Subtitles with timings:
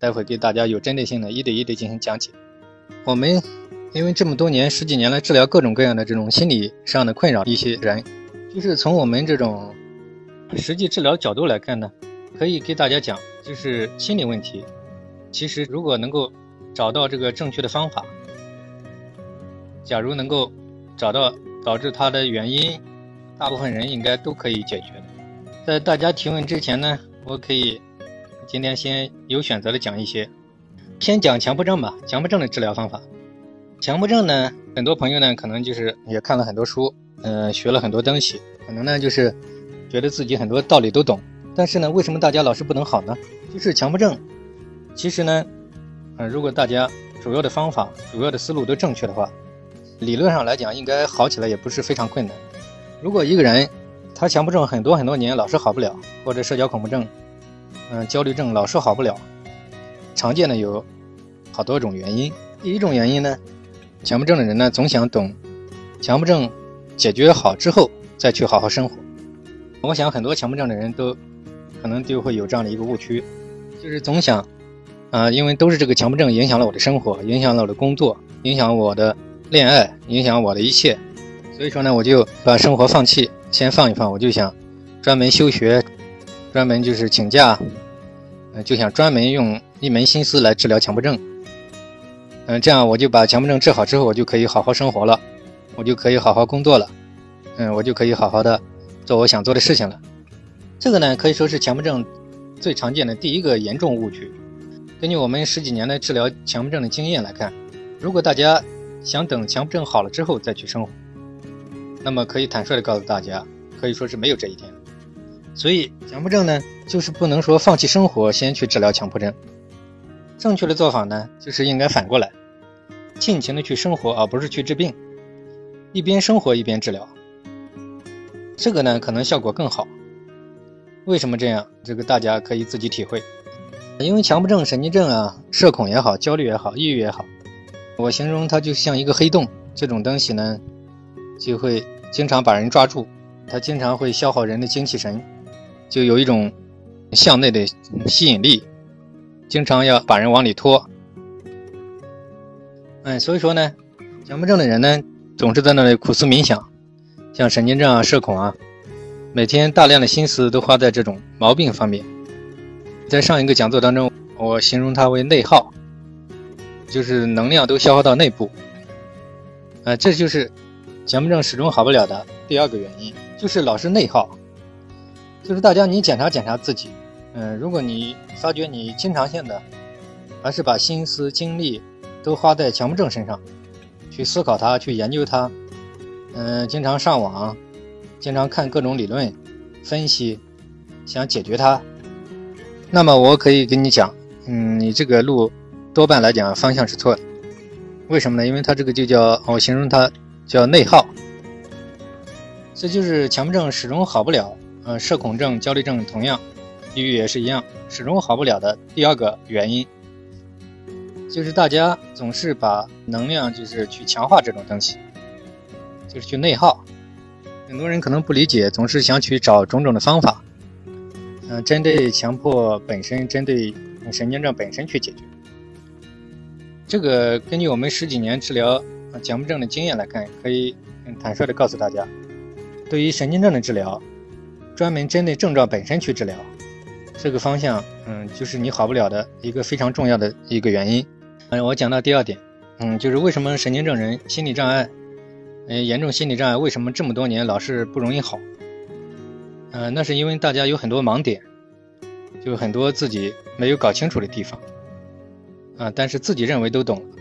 [0.00, 2.30] 待会给大家有针对性的一对一的进行讲解。
[3.04, 3.40] 我们
[3.92, 8.02] 因为这么多年十几年来治疗各种各样的这种心理上的困扰，一些人
[8.54, 9.74] 就是从我们这种
[10.56, 11.92] 实际治疗角度来看呢，
[12.38, 14.64] 可以给大家讲，就是心理问题，
[15.30, 16.32] 其实如果能够
[16.72, 18.02] 找到这个正确的方法，
[19.84, 20.50] 假如能够
[20.96, 21.30] 找到
[21.62, 22.80] 导致它的原因，
[23.38, 25.02] 大部分人应该都可以解决的。
[25.66, 27.80] 在大家提问之前呢，我可以
[28.52, 30.28] 今天先有选择的讲一些，
[30.98, 33.00] 先讲强迫症吧，强迫症的治疗方法。
[33.80, 36.92] 强迫症呢，很多朋友呢可能就是也看了很多书，
[37.22, 39.32] 嗯，学了很多东西，可能呢就是
[39.88, 41.20] 觉得自己很多道理都懂，
[41.54, 43.16] 但是呢，为什么大家老是不能好呢？
[43.54, 44.18] 就是强迫症，
[44.96, 45.44] 其实呢，
[46.16, 46.90] 嗯，如果大家
[47.22, 49.30] 主要的方法、主要的思路都正确的话，
[50.00, 52.36] 理论上来讲应该好起来也不是非常困难。
[53.00, 53.70] 如果一个人
[54.12, 57.06] 他强迫症很多很多年老是好不了，或者社交恐怖症，
[57.92, 59.14] 嗯，焦虑症老是好不了，
[60.14, 60.84] 常见的有
[61.52, 62.32] 好多种原因。
[62.62, 63.36] 第一种原因呢。
[64.02, 65.30] 强迫症的人呢，总想等
[66.00, 66.50] 强迫症
[66.96, 68.96] 解决好之后再去好好生活。
[69.82, 71.14] 我想很多强迫症的人都
[71.82, 73.22] 可能就会有这样的一个误区，
[73.82, 74.42] 就是总想
[75.10, 79.14] 啊，因为都是这个强迫症影响了我的生活，影响了我的工作，影响我的
[79.50, 80.98] 恋爱，影响我的一切。
[81.54, 84.54] 所以说呢，我就把生活放弃，先放一放，我就想
[85.02, 85.84] 专门休学，
[86.52, 87.58] 专门就是请假，
[88.54, 91.18] 嗯，就想专门用一门心思来治疗强迫症。
[92.46, 95.18] 嗯，这样我就把强迫症治好之后，我就可以好好生活了，
[95.76, 96.90] 我就可以好好工作了，
[97.56, 98.60] 嗯，我就可以好好的
[99.04, 100.00] 做我想做的事情了。
[100.78, 102.04] 这个呢，可以说是强迫症
[102.60, 104.32] 最常见的第一个严重误区。
[105.00, 107.52] 根据我们十几年的治疗强迫症的经验来看，
[108.00, 108.60] 如果大家
[109.04, 110.88] 想等强迫症好了之后再去生活，
[112.02, 113.46] 那么可以坦率的告诉大家，
[113.80, 114.68] 可以说是没有这一天。
[115.54, 119.34] 所以强迫症呢，就是不能说放弃生活先去治疗强迫症，
[120.38, 122.30] 正确的做法呢，就是应该反过来。
[123.18, 124.94] 尽情的去生活，而不是去治病。
[125.92, 127.08] 一边生活一边治疗，
[128.56, 129.86] 这个呢可能效果更好。
[131.04, 131.66] 为什么这样？
[131.82, 133.22] 这个大家可以自己体会。
[133.98, 137.24] 因为强迫症、神经症啊，社恐也好，焦虑也好，抑郁也好，
[137.98, 139.46] 我形容它就像一个黑洞。
[139.74, 140.58] 这种东西呢，
[141.38, 143.06] 就会经常把人抓住，
[143.46, 145.22] 它经常会消耗人的精气神，
[145.90, 146.50] 就有一种
[147.12, 147.66] 向内的
[148.06, 148.62] 吸引力，
[149.48, 150.88] 经常要把人往里拖。
[153.02, 153.72] 嗯，所以说呢，
[154.24, 155.02] 强迫症的人呢，
[155.36, 156.70] 总是在那里苦思冥想，
[157.32, 158.54] 像神经症啊、社恐啊，
[159.32, 162.04] 每天大量的心思都花在这种毛病方面。
[163.08, 165.72] 在上一个讲座当中，我形容它为内耗，
[166.88, 168.48] 就是能量都消耗到内部。
[169.82, 170.48] 啊，这就是
[171.06, 174.30] 强迫症始终好不了的第二个原因，就是老是内耗。
[175.50, 176.90] 就是大家你检查检查自己，
[177.34, 179.60] 嗯，如果你发觉你经常性的，
[180.40, 181.82] 还是把心思精力。
[182.22, 183.40] 都花在强迫症身上，
[184.10, 185.50] 去思考它，去研究它，
[186.34, 187.56] 嗯，经常上网，
[188.20, 189.32] 经常看各种理论
[189.82, 190.38] 分析，
[191.04, 191.80] 想解决它。
[192.90, 194.14] 那么我可以跟你讲，
[194.46, 195.50] 嗯，你这个路
[195.92, 197.22] 多半来讲方向是错的。
[198.08, 198.46] 为什么呢？
[198.46, 200.08] 因为它这个就叫我形容它
[200.46, 201.04] 叫内耗，
[202.72, 204.54] 这就是强迫症始终好不了，
[204.84, 206.40] 呃，社恐症、焦虑症同样，
[206.94, 209.86] 抑郁也是一样，始终好不了的第二个原因。
[211.30, 214.96] 就是大家总是把能量就是去强化这种东西，
[216.08, 216.84] 就是去内耗。
[217.68, 220.42] 很多人可能不理解，总是想去找种种的方法，
[221.48, 223.72] 嗯，针对强迫本身，针对
[224.10, 225.18] 神经症本身去解决。
[226.88, 228.82] 这个根据我们十几年治疗
[229.22, 230.74] 强迫症的经验来看，可以
[231.06, 232.04] 很坦率的告诉大家，
[232.88, 234.02] 对于神经症的治疗，
[234.80, 236.34] 专门针对症状本身去治疗，
[237.18, 241.04] 这个方向，嗯，就是你好不了的一个非常重要的一个原因。
[241.50, 242.38] 嗯，我讲到第二点，
[242.78, 244.88] 嗯，就是为什么神经症人心理障碍，
[245.68, 248.38] 嗯，严重心理障碍为什么这么多年老是不容易好？
[249.72, 251.42] 嗯，那是因为大家有很多盲点，
[252.42, 254.58] 就很多自己没有搞清楚的地方，
[255.76, 257.16] 啊，但是自己认为都懂了，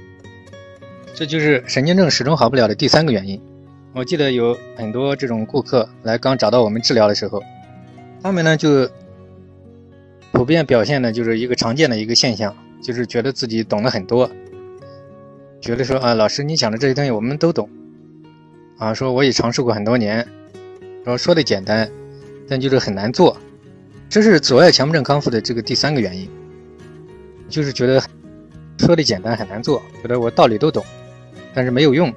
[1.13, 3.41] 这就是神经症始终好不了的第三个原因。
[3.93, 7.41] 我记得有很多这种顾客来刚找到我们治疗的时候，
[8.21, 8.89] 他们呢就
[10.31, 12.55] 普遍表现的就是一个常见的一个现象。
[12.81, 14.31] 就是觉得自己懂得很多，
[15.59, 17.69] 觉得说啊，老师你讲的这些东西我们都懂，
[18.77, 20.25] 啊，说我也尝试过很多年，
[21.03, 21.91] 说说的简单，
[22.47, 23.37] 但就是很难做，
[24.07, 26.29] 这是阻碍强迫症康复的这个第三个原因，
[27.49, 28.01] 就是觉得
[28.77, 30.81] 说的简单很难做，觉得我道理都懂，
[31.53, 32.13] 但是没有用。